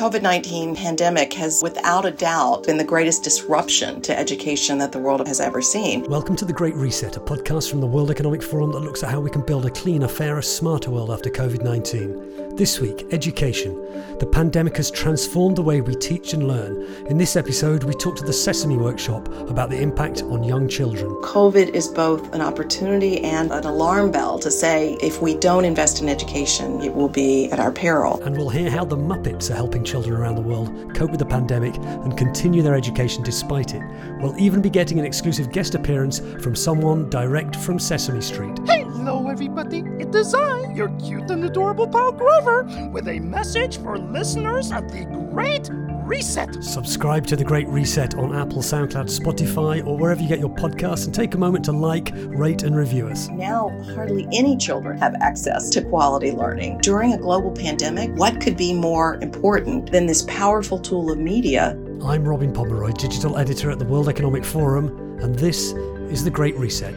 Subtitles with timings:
[0.00, 4.98] COVID 19 pandemic has without a doubt been the greatest disruption to education that the
[4.98, 6.04] world has ever seen.
[6.04, 9.10] Welcome to The Great Reset, a podcast from the World Economic Forum that looks at
[9.10, 12.56] how we can build a cleaner, fairer, smarter world after COVID 19.
[12.56, 13.74] This week, education.
[14.18, 16.82] The pandemic has transformed the way we teach and learn.
[17.06, 21.08] In this episode, we talk to the Sesame Workshop about the impact on young children.
[21.22, 26.02] COVID is both an opportunity and an alarm bell to say if we don't invest
[26.02, 28.22] in education, it will be at our peril.
[28.22, 31.26] And we'll hear how the Muppets are helping children around the world cope with the
[31.26, 33.82] pandemic and continue their education despite it.
[34.20, 38.56] We'll even be getting an exclusive guest appearance from someone direct from Sesame Street.
[38.66, 39.82] Hello, everybody.
[39.98, 42.62] It is I, your cute and adorable pal Grover,
[42.92, 45.68] with a message for listeners of the Great
[46.10, 46.64] Reset.
[46.64, 51.04] Subscribe to The Great Reset on Apple, SoundCloud, Spotify, or wherever you get your podcasts,
[51.04, 53.28] and take a moment to like, rate, and review us.
[53.28, 56.78] Now, hardly any children have access to quality learning.
[56.78, 61.78] During a global pandemic, what could be more important than this powerful tool of media?
[62.04, 64.88] I'm Robin Pomeroy, digital editor at the World Economic Forum,
[65.22, 65.74] and this
[66.10, 66.92] is The Great Reset.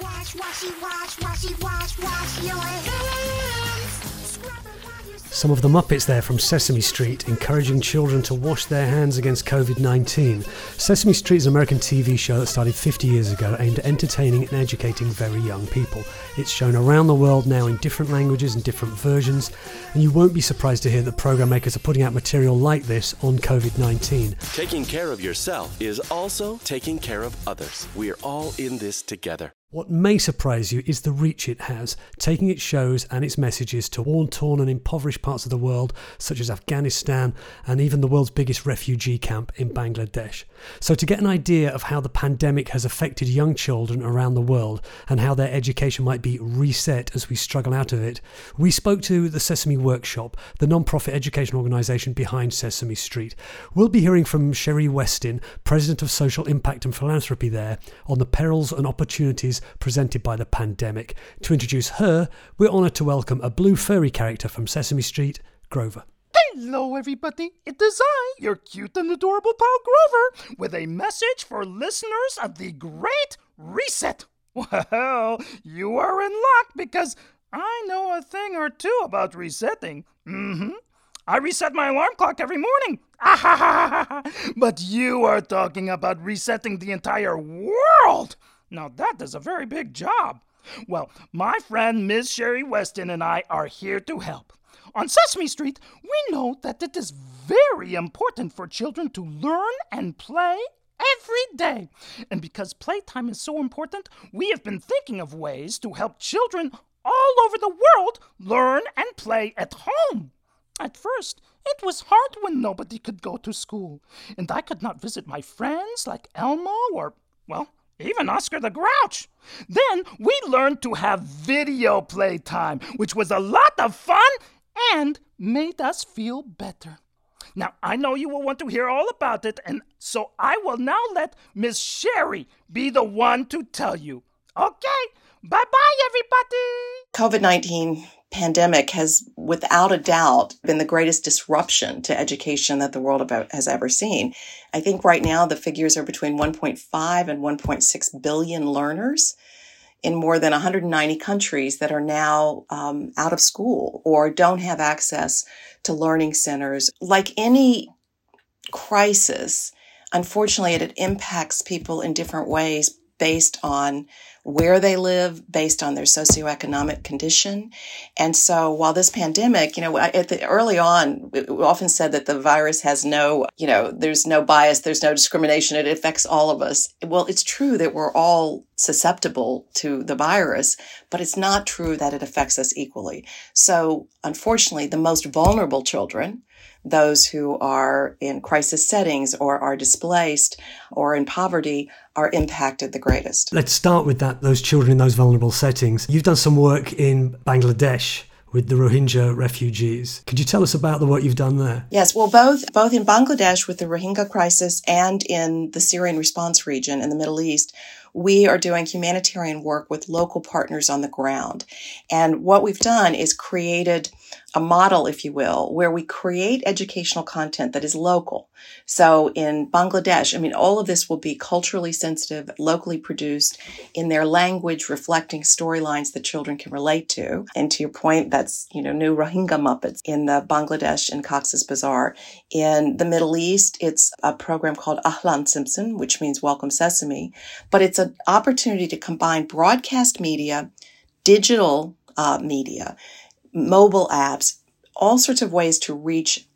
[0.00, 3.23] Wash, washy, wash, washy, wash, wash your hands.
[5.44, 9.44] Some of the Muppets there from Sesame Street encouraging children to wash their hands against
[9.44, 10.42] COVID 19.
[10.78, 14.44] Sesame Street is an American TV show that started 50 years ago aimed at entertaining
[14.44, 16.02] and educating very young people.
[16.38, 19.50] It's shown around the world now in different languages and different versions,
[19.92, 22.84] and you won't be surprised to hear that program makers are putting out material like
[22.84, 24.36] this on COVID 19.
[24.54, 27.86] Taking care of yourself is also taking care of others.
[27.94, 29.52] We are all in this together.
[29.74, 33.88] What may surprise you is the reach it has, taking its shows and its messages
[33.88, 37.34] to war torn and impoverished parts of the world, such as Afghanistan
[37.66, 40.44] and even the world's biggest refugee camp in Bangladesh.
[40.78, 44.40] So, to get an idea of how the pandemic has affected young children around the
[44.40, 48.20] world and how their education might be reset as we struggle out of it,
[48.56, 53.34] we spoke to the Sesame Workshop, the non profit education organisation behind Sesame Street.
[53.74, 58.24] We'll be hearing from Sherrie Westin, President of Social Impact and Philanthropy there, on the
[58.24, 61.14] perils and opportunities presented by the pandemic.
[61.42, 66.04] To introduce her, we're honoured to welcome a blue furry character from Sesame Street, Grover.
[66.34, 67.52] Hello, everybody.
[67.66, 72.58] It is I, your cute and adorable pal Grover, with a message for listeners of
[72.58, 74.24] the Great Reset.
[74.54, 77.16] Well, you are in luck because
[77.52, 80.04] I know a thing or two about resetting.
[80.28, 80.70] Mm-hmm.
[81.26, 83.00] I reset my alarm clock every morning.
[84.56, 88.36] But you are talking about resetting the entire world.
[88.74, 90.40] Now, that is a very big job.
[90.88, 94.52] Well, my friend Miss Sherrie Westin and I are here to help.
[94.94, 100.18] On Sesame Street, we know that it is very important for children to learn and
[100.18, 100.58] play
[101.16, 101.88] every day.
[102.30, 106.72] And because playtime is so important, we have been thinking of ways to help children
[107.04, 110.32] all over the world learn and play at home.
[110.80, 114.02] At first, it was hard when nobody could go to school,
[114.36, 117.14] and I could not visit my friends like Elmo or,
[117.46, 117.68] well,
[117.98, 119.28] even Oscar the Grouch.
[119.68, 124.20] Then we learned to have video playtime, which was a lot of fun
[124.92, 126.98] and made us feel better.
[127.54, 130.78] Now, I know you will want to hear all about it, and so I will
[130.78, 134.24] now let Miss Sherrie be the one to tell you.
[134.56, 135.04] Okay,
[135.48, 137.36] bye bye, everybody.
[137.36, 143.00] COVID 19 pandemic has without a doubt been the greatest disruption to education that the
[143.00, 144.34] world has ever seen.
[144.72, 149.36] I think right now the figures are between 1.5 and 1.6 billion learners
[150.02, 154.80] in more than 190 countries that are now um, out of school or don't have
[154.80, 155.44] access
[155.84, 156.90] to learning centers.
[157.00, 157.88] Like any
[158.72, 159.70] crisis,
[160.12, 164.06] unfortunately, it, it impacts people in different ways based on
[164.44, 167.70] where they live, based on their socioeconomic condition.
[168.16, 172.26] And so while this pandemic, you know, at the early on, we often said that
[172.26, 176.50] the virus has no, you know, there's no bias, there's no discrimination, it affects all
[176.50, 176.92] of us.
[177.02, 180.76] Well, it's true that we're all susceptible to the virus,
[181.10, 183.26] but it's not true that it affects us equally.
[183.54, 186.42] So unfortunately, the most vulnerable children,
[186.84, 190.60] those who are in crisis settings or are displaced
[190.92, 193.52] or in poverty are impacted the greatest.
[193.52, 196.06] Let's start with that, those children in those vulnerable settings.
[196.08, 200.22] You've done some work in Bangladesh with the Rohingya refugees.
[200.28, 201.86] Could you tell us about the work you've done there?
[201.90, 206.64] Yes, well, both both in Bangladesh with the Rohingya crisis and in the Syrian response
[206.64, 207.74] region in the Middle East,
[208.14, 211.64] we are doing humanitarian work with local partners on the ground.
[212.10, 214.08] And what we've done is created
[214.54, 218.48] a model, if you will, where we create educational content that is local.
[218.86, 223.58] So in Bangladesh, I mean, all of this will be culturally sensitive, locally produced
[223.94, 227.46] in their language, reflecting storylines that children can relate to.
[227.56, 231.64] And to your point, that's, you know, new Rohingya Muppets in the Bangladesh and Cox's
[231.64, 232.14] Bazar.
[232.50, 237.32] In the Middle East, it's a program called Ahlan Simsim, which means Welcome Sesame,
[237.70, 240.70] but it's an opportunity to combine broadcast media,
[241.24, 242.96] digital uh, media,
[243.52, 244.58] mobile apps,
[244.94, 246.46] all sorts of ways to reach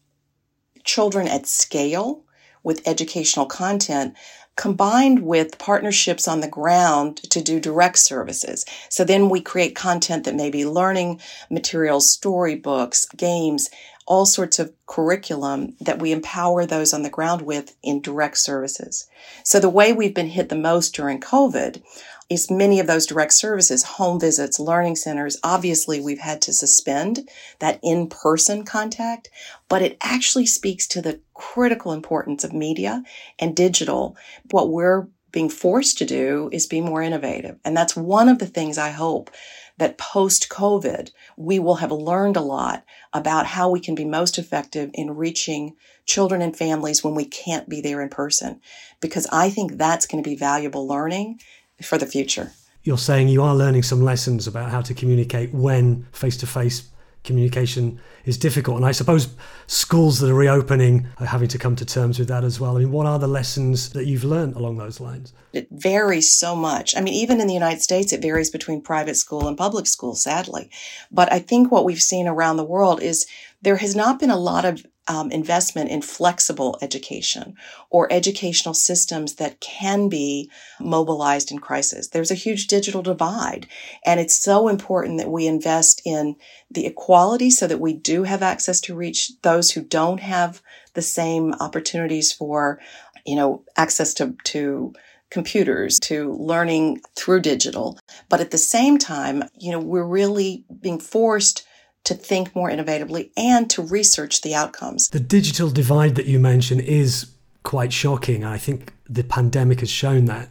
[0.85, 2.23] children at scale
[2.63, 4.15] with educational content
[4.59, 8.65] combined with partnerships on the ground to do direct services.
[8.89, 13.71] So then we create content that may be learning materials, storybooks, games,
[14.09, 19.07] all sorts of curriculum that we empower those on the ground with in direct services.
[19.45, 21.83] So the way we've been hit the most during COVID
[22.31, 25.39] is many of those direct services, home visits, learning centers.
[25.43, 27.29] Obviously, we've had to suspend
[27.59, 29.29] that in-person contact,
[29.69, 33.03] but it actually speaks to the critical importance of media
[33.39, 34.17] and digital.
[34.51, 37.59] What we're being forced to do is be more innovative.
[37.65, 39.31] And that's one of the things I hope
[39.79, 44.39] that post COVID, we will have learned a lot about how we can be most
[44.39, 48.61] effective in reaching children and families when we can't be there in person.
[49.01, 51.41] Because I think that's going to be valuable learning
[51.83, 52.53] for the future.
[52.83, 56.89] You're saying you are learning some lessons about how to communicate when face to face
[57.29, 58.79] communication is difficult.
[58.79, 59.29] And I suppose
[59.69, 62.77] schools that are reopening are having to come to terms with that as well.
[62.77, 65.33] I mean, what are the lessons that you've learned along those lines?
[65.53, 66.97] It varies so much.
[66.97, 70.17] I mean, even in the United States, it varies between private school and public school,
[70.17, 70.71] sadly.
[71.13, 73.27] But I think what we've seen around the world is
[73.63, 77.55] there has not been a lot of um, investment in flexible education
[77.91, 82.09] or educational systems that can be mobilized in crisis.
[82.09, 83.67] There's a huge digital divide,
[84.05, 86.37] and it's so important that we invest in
[86.71, 90.63] the equality so that we do have access to reach those who don't have
[90.95, 92.81] the same opportunities for,
[93.25, 94.93] you know, access to, to
[95.31, 97.99] computers to learning through digital.
[98.29, 101.67] But at the same time, you know, we're really being forced
[102.09, 105.11] to think more innovatively and to research the outcomes.
[105.11, 107.31] The digital divide that you mentioned is
[107.65, 108.45] quite shocking.
[108.45, 110.49] I think the pandemic has shown that.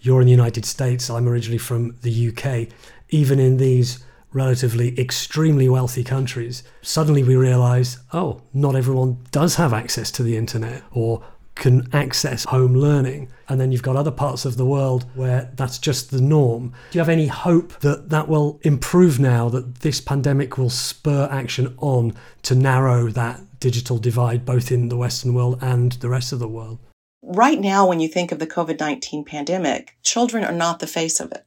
[0.00, 2.68] You're in the United States, I'm originally from the UK.
[3.08, 9.72] Even in these relatively extremely wealthy countries, suddenly we realize, oh, not everyone does have
[9.72, 11.24] access to the internet or
[11.60, 13.30] can access home learning.
[13.48, 16.72] And then you've got other parts of the world where that's just the norm.
[16.90, 21.28] Do you have any hope that that will improve now, that this pandemic will spur
[21.30, 26.32] action on to narrow that digital divide both in the Western world and the rest
[26.32, 26.78] of the world?
[27.22, 31.20] Right now, when you think of the COVID 19 pandemic, children are not the face
[31.20, 31.44] of it.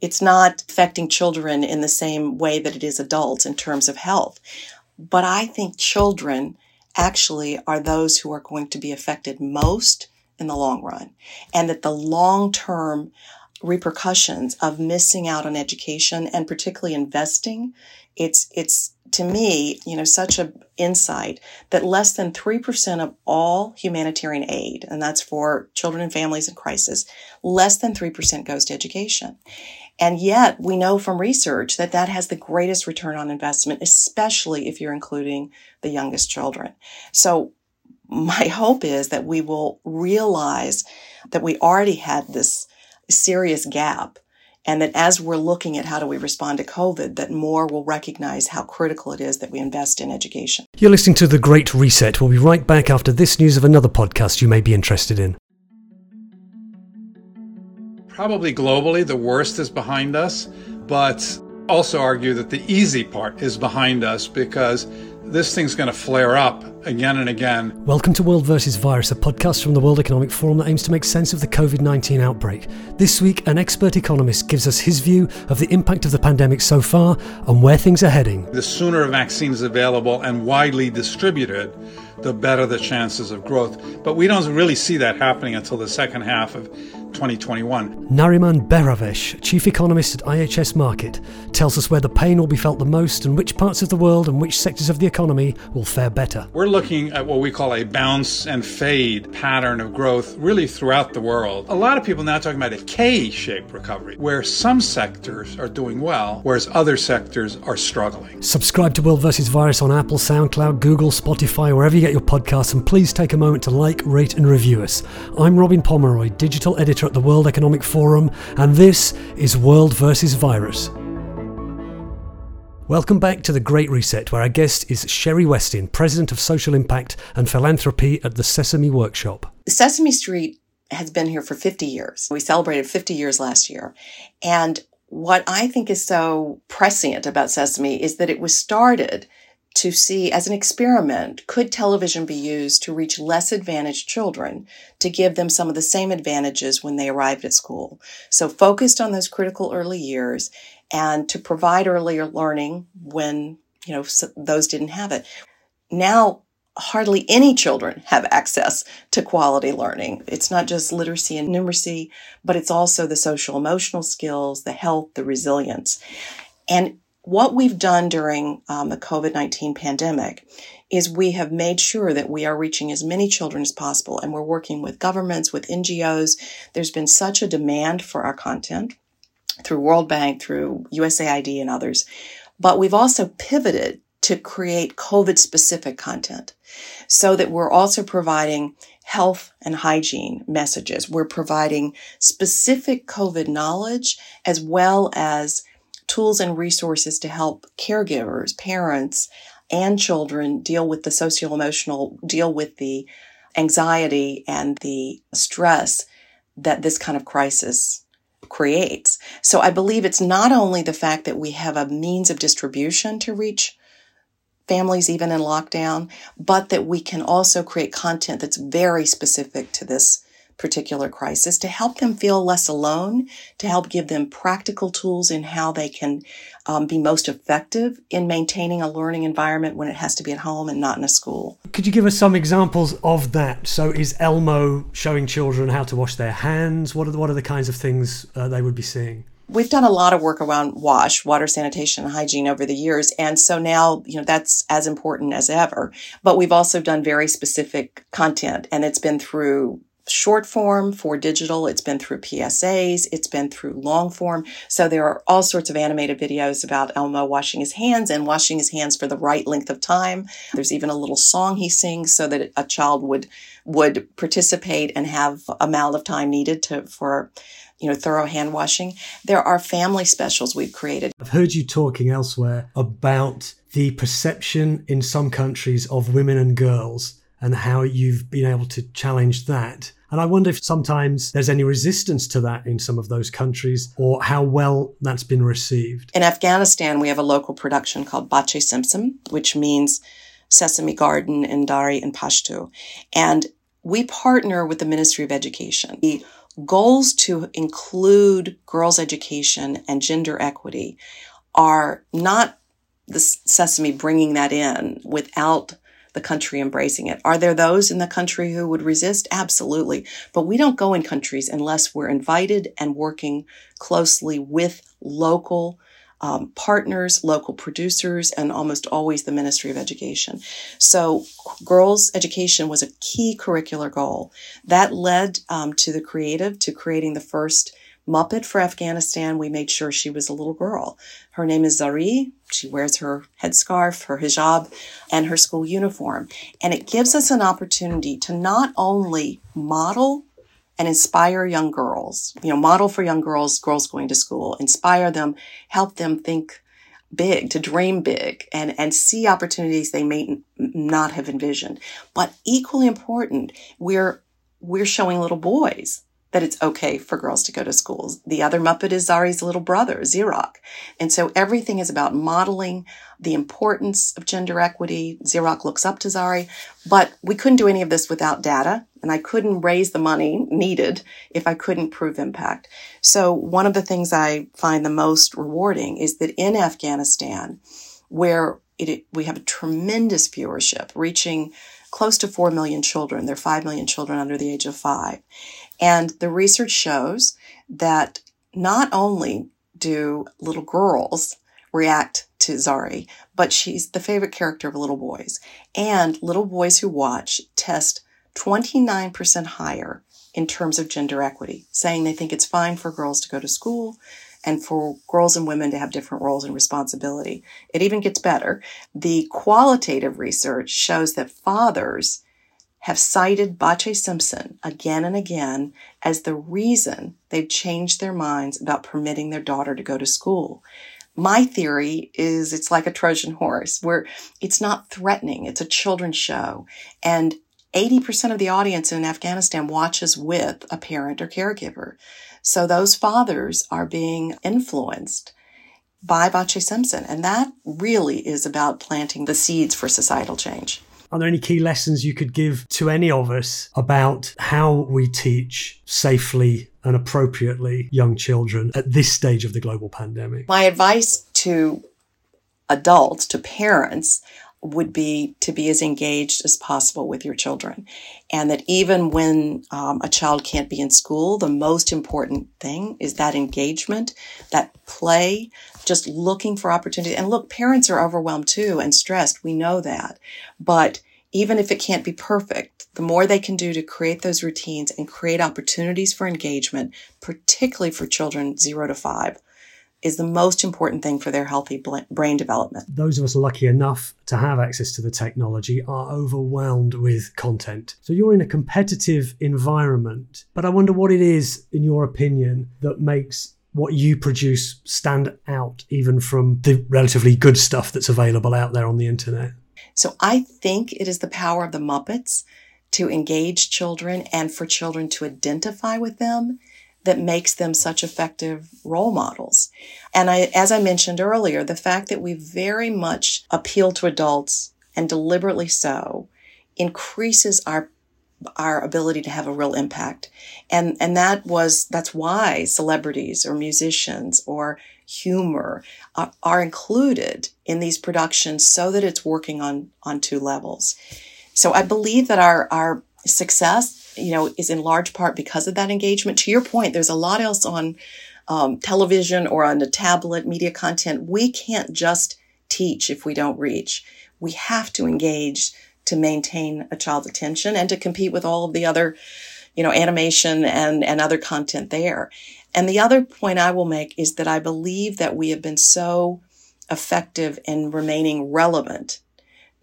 [0.00, 3.96] It's not affecting children in the same way that it is adults in terms of
[3.96, 4.40] health.
[4.98, 6.56] But I think children
[6.96, 10.08] actually are those who are going to be affected most
[10.38, 11.10] in the long run.
[11.52, 13.12] And that the long term
[13.62, 17.72] repercussions of missing out on education and particularly investing,
[18.16, 21.38] it's, it's to me, you know, such an insight
[21.70, 26.54] that less than 3% of all humanitarian aid, and that's for children and families in
[26.54, 27.06] crisis,
[27.42, 29.38] less than 3% goes to education.
[29.98, 34.68] And yet we know from research that that has the greatest return on investment, especially
[34.68, 35.52] if you're including
[35.82, 36.74] the youngest children.
[37.12, 37.52] So
[38.08, 40.84] my hope is that we will realize
[41.30, 42.66] that we already had this
[43.08, 44.18] serious gap
[44.66, 47.84] and that as we're looking at how do we respond to COVID, that more will
[47.84, 50.64] recognize how critical it is that we invest in education.
[50.78, 52.20] You're listening to The Great Reset.
[52.20, 55.36] We'll be right back after this news of another podcast you may be interested in
[58.14, 60.46] probably globally the worst is behind us,
[60.86, 64.86] but also argue that the easy part is behind us because
[65.24, 67.72] this thing's going to flare up again and again.
[67.84, 70.92] Welcome to World versus Virus, a podcast from the World Economic Forum that aims to
[70.92, 72.68] make sense of the COVID 19 outbreak.
[72.98, 76.60] This week, an expert economist gives us his view of the impact of the pandemic
[76.60, 77.16] so far
[77.48, 78.44] and where things are heading.
[78.52, 81.74] The sooner a vaccine is available and widely distributed,
[82.18, 84.04] the better the chances of growth.
[84.04, 86.70] But we don't really see that happening until the second half of
[87.14, 88.08] 2021.
[88.08, 92.78] Nariman Behravesh, chief economist at IHS Markit, tells us where the pain will be felt
[92.78, 95.84] the most and which parts of the world and which sectors of the economy will
[95.84, 96.46] fare better.
[96.52, 101.14] We're looking at what we call a bounce and fade pattern of growth really throughout
[101.14, 101.66] the world.
[101.68, 105.68] A lot of people now talking about a K shaped recovery, where some sectors are
[105.68, 108.42] doing well, whereas other sectors are struggling.
[108.42, 109.48] Subscribe to World vs.
[109.48, 113.36] Virus on Apple, SoundCloud, Google, Spotify, wherever you get your podcasts, and please take a
[113.36, 115.02] moment to like, rate, and review us.
[115.38, 120.34] I'm Robin Pomeroy, digital editor at the World Economic Forum, and this is World versus
[120.34, 120.90] Virus.
[122.86, 126.74] Welcome back to The Great Reset, where our guest is Sherrie Westin, President of Social
[126.74, 129.54] Impact and Philanthropy at the Sesame Workshop.
[129.66, 132.28] Sesame Street has been here for 50 years.
[132.30, 133.94] We celebrated 50 years last year.
[134.42, 139.26] And what I think is so prescient about Sesame is that it was started
[139.74, 144.66] to see as an experiment could television be used to reach less advantaged children
[145.00, 148.00] to give them some of the same advantages when they arrived at school.
[148.30, 150.50] So focused on those critical early years
[150.92, 154.04] and to provide earlier learning when, you know,
[154.36, 155.26] those didn't have it.
[155.90, 156.42] Now,
[156.76, 160.22] hardly any children have access to quality learning.
[160.26, 162.10] It's not just literacy and numeracy,
[162.44, 166.02] but it's also the social emotional skills, the health, the resilience.
[166.68, 170.46] And what we've done during um, the COVID 19 pandemic
[170.90, 174.20] is we have made sure that we are reaching as many children as possible.
[174.20, 176.36] And we're working with governments, with NGOs.
[176.74, 178.94] There's been such a demand for our content
[179.64, 182.04] through World Bank, through USAID and others.
[182.60, 186.54] But we've also pivoted to create COVID specific content
[187.08, 191.08] so that we're also providing health and hygiene messages.
[191.08, 195.62] We're providing specific COVID knowledge as well as
[196.06, 199.28] tools and resources to help caregivers, parents,
[199.70, 203.06] and children deal with the social emotional, deal with the
[203.56, 206.06] anxiety and the stress
[206.56, 208.04] that this kind of crisis
[208.48, 209.18] creates.
[209.42, 213.18] So I believe it's not only the fact that we have a means of distribution
[213.20, 213.76] to reach
[214.68, 219.84] families even in lockdown, but that we can also create content that's very specific to
[219.84, 220.24] this
[220.56, 225.42] particular crisis to help them feel less alone, to help give them practical tools in
[225.42, 226.22] how they can
[226.66, 230.38] um, be most effective in maintaining a learning environment when it has to be at
[230.38, 231.58] home and not in a school.
[231.72, 233.66] Could you give us some examples of that?
[233.66, 236.94] So, is Elmo showing children how to wash their hands?
[236.94, 239.24] What are the, what are the kinds of things uh, they would be seeing?
[239.48, 243.12] We've done a lot of work around WASH, water sanitation and hygiene over the years.
[243.18, 245.92] And so now, you know, that's as important as ever.
[246.22, 251.66] But we've also done very specific content and it's been through short form for digital.
[251.66, 253.06] It's been through PSAs.
[253.12, 254.44] It's been through long form.
[254.68, 258.58] So there are all sorts of animated videos about Elmo washing his hands and washing
[258.58, 260.26] his hands for the right length of time.
[260.52, 263.26] There's even a little song he sings so that a child would,
[263.64, 267.32] would participate and have a amount of time needed to, for,
[267.80, 268.94] you know, thorough hand washing.
[269.24, 271.12] There are family specials we've created.
[271.20, 277.20] I've heard you talking elsewhere about the perception in some countries of women and girls
[277.44, 279.92] and how you've been able to challenge that.
[280.10, 283.92] And I wonder if sometimes there's any resistance to that in some of those countries
[283.98, 286.10] or how well that's been received.
[286.14, 290.00] In Afghanistan, we have a local production called Bache Simsim, which means
[290.48, 292.70] sesame garden in Dari and Pashto.
[293.14, 293.44] And
[293.82, 295.98] we partner with the Ministry of Education.
[296.00, 296.24] The
[296.64, 300.96] goals to include girls' education and gender equity
[301.54, 302.58] are not
[303.06, 305.74] the sesame bringing that in without
[306.14, 307.20] the country embracing it.
[307.24, 309.28] Are there those in the country who would resist?
[309.30, 310.06] Absolutely.
[310.32, 313.44] But we don't go in countries unless we're invited and working
[313.78, 315.78] closely with local
[316.20, 320.40] um, partners, local producers, and almost always the Ministry of Education.
[320.78, 321.26] So,
[321.64, 324.32] girls' education was a key curricular goal.
[324.64, 329.70] That led um, to the creative, to creating the first Muppet for Afghanistan, we made
[329.70, 330.98] sure she was a little girl.
[331.32, 332.32] Her name is Zari.
[332.50, 334.72] She wears her headscarf, her hijab,
[335.10, 336.28] and her school uniform.
[336.62, 340.24] And it gives us an opportunity to not only model
[340.78, 345.10] and inspire young girls, you know, model for young girls, girls going to school, inspire
[345.10, 345.34] them,
[345.68, 346.60] help them think
[347.14, 351.80] big, to dream big and, and see opportunities they may not have envisioned.
[352.12, 354.22] But equally important, we're,
[354.60, 356.02] we're showing little boys
[356.34, 358.20] that it's okay for girls to go to schools.
[358.26, 360.56] The other Muppet is Zari's little brother, Zeerak.
[360.98, 362.86] And so everything is about modeling
[363.20, 365.16] the importance of gender equity.
[365.22, 366.48] Zeerak looks up to Zari,
[366.90, 368.84] but we couldn't do any of this without data.
[369.00, 372.66] And I couldn't raise the money needed if I couldn't prove impact.
[373.00, 377.60] So one of the things I find the most rewarding is that in Afghanistan,
[378.08, 381.52] where it, we have a tremendous viewership reaching
[381.94, 383.24] close to 4 million children.
[383.24, 385.20] There are 5 million children under the age of five.
[385.80, 387.36] And the research shows
[387.68, 388.20] that
[388.54, 391.36] not only do little girls
[391.72, 395.40] react to Zari, but she's the favorite character of little boys.
[395.74, 398.02] And little boys who watch test
[398.36, 400.02] 29% higher
[400.34, 403.48] in terms of gender equity, saying they think it's fine for girls to go to
[403.48, 403.96] school
[404.44, 407.42] and for girls and women to have different roles and responsibility.
[407.72, 408.62] It even gets better.
[408.94, 412.22] The qualitative research shows that fathers
[412.84, 415.72] have cited Bache Simsim again and again
[416.02, 420.62] as the reason they've changed their minds about permitting their daughter to go to school.
[421.16, 424.04] My theory is it's like a Trojan horse where
[424.42, 425.46] it's not threatening.
[425.46, 426.66] It's a children's show.
[427.02, 427.36] And
[427.72, 431.94] 80% of the audience in Afghanistan watches with a parent or caregiver.
[432.42, 435.32] So those fathers are being influenced
[436.02, 437.06] by Bache Simsim.
[437.08, 440.82] And that really is about planting the seeds for societal change.
[441.14, 445.06] Are there any key lessons you could give to any of us about how we
[445.06, 450.48] teach safely and appropriately young children at this stage of the global pandemic?
[450.48, 451.84] My advice to
[452.68, 454.22] adults, to parents,
[454.60, 457.86] would be to be as engaged as possible with your children.
[458.32, 462.96] And that even when um, a child can't be in school, the most important thing
[462.98, 464.14] is that engagement,
[464.50, 465.50] that play,
[465.84, 467.14] just looking for opportunity.
[467.14, 469.44] And look, parents are overwhelmed too and stressed.
[469.44, 470.18] We know that.
[470.58, 471.00] But
[471.34, 474.92] even if it can't be perfect, the more they can do to create those routines
[474.92, 479.38] and create opportunities for engagement, particularly for children zero to five,
[480.00, 482.84] is the most important thing for their healthy brain development.
[482.94, 487.96] Those of us lucky enough to have access to the technology are overwhelmed with content.
[488.02, 492.70] So you're in a competitive environment, but I wonder what it is, in your opinion,
[492.80, 498.54] that makes what you produce stand out even from the relatively good stuff that's available
[498.54, 499.52] out there on the internet?
[499.94, 502.44] So I think it is the power of the Muppets
[502.92, 506.58] to engage children and for children to identify with them
[507.04, 509.70] that makes them such effective role models.
[510.14, 514.72] And I, as I mentioned earlier, the fact that we very much appeal to adults
[514.96, 516.28] and deliberately so
[516.76, 517.90] increases our
[518.56, 520.30] our ability to have a real impact.
[520.70, 525.84] And and that was that's why celebrities or musicians or humor
[526.14, 530.96] are, are included in these productions so that it's working on on two levels.
[531.54, 535.74] So I believe that our our success you know, is in large part because of
[535.74, 536.38] that engagement.
[536.38, 537.96] To your point, there's a lot else on
[538.48, 541.28] um, television or on the tablet media content.
[541.28, 542.36] We can't just
[542.68, 544.04] teach if we don't reach.
[544.40, 545.72] We have to engage
[546.06, 549.16] to maintain a child's attention and to compete with all of the other,
[549.74, 552.30] you know, animation and, and other content there.
[552.74, 555.76] And the other point I will make is that I believe that we have been
[555.76, 556.42] so
[556.90, 559.20] effective in remaining relevant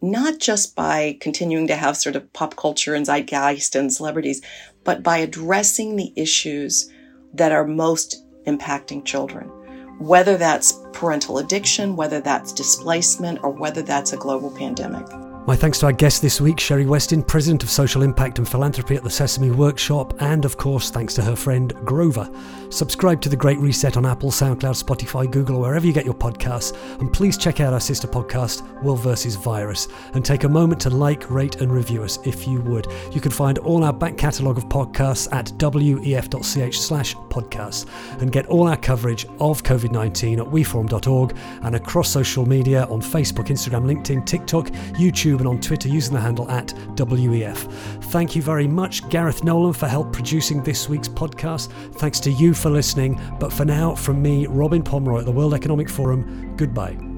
[0.02, 4.42] not just by continuing to have sort of pop culture and zeitgeist and celebrities,
[4.84, 6.92] but by addressing the issues
[7.34, 9.48] that are most impacting children.
[10.00, 15.06] Whether that's parental addiction, whether that's displacement, or whether that's a global pandemic.
[15.48, 18.96] My thanks to our guest this week, Sherrie Westin, President of Social Impact and Philanthropy
[18.96, 22.30] at the Sesame Workshop, and of course, thanks to her friend Grover.
[22.70, 26.14] Subscribe to The Great Reset on Apple, SoundCloud, Spotify, Google, or wherever you get your
[26.14, 29.36] podcasts, and please check out our sister podcast, World vs.
[29.36, 32.86] Virus, and take a moment to like, rate, and review us if you would.
[33.12, 37.88] You can find all our back catalogue of podcasts at wef.ch slash podcasts,
[38.22, 43.02] and get all our coverage of COVID 19 at weforum.org and across social media on
[43.02, 47.72] Facebook, Instagram, LinkedIn, TikTok, YouTube YouTube and on Twitter using the handle at WEF.
[48.06, 51.72] Thank you very much, Gareth Nolan, for help producing this week's podcast.
[51.96, 53.20] Thanks to you for listening.
[53.40, 57.11] But for now, from me, Robin Pomeroy at the World Economic Forum, goodbye.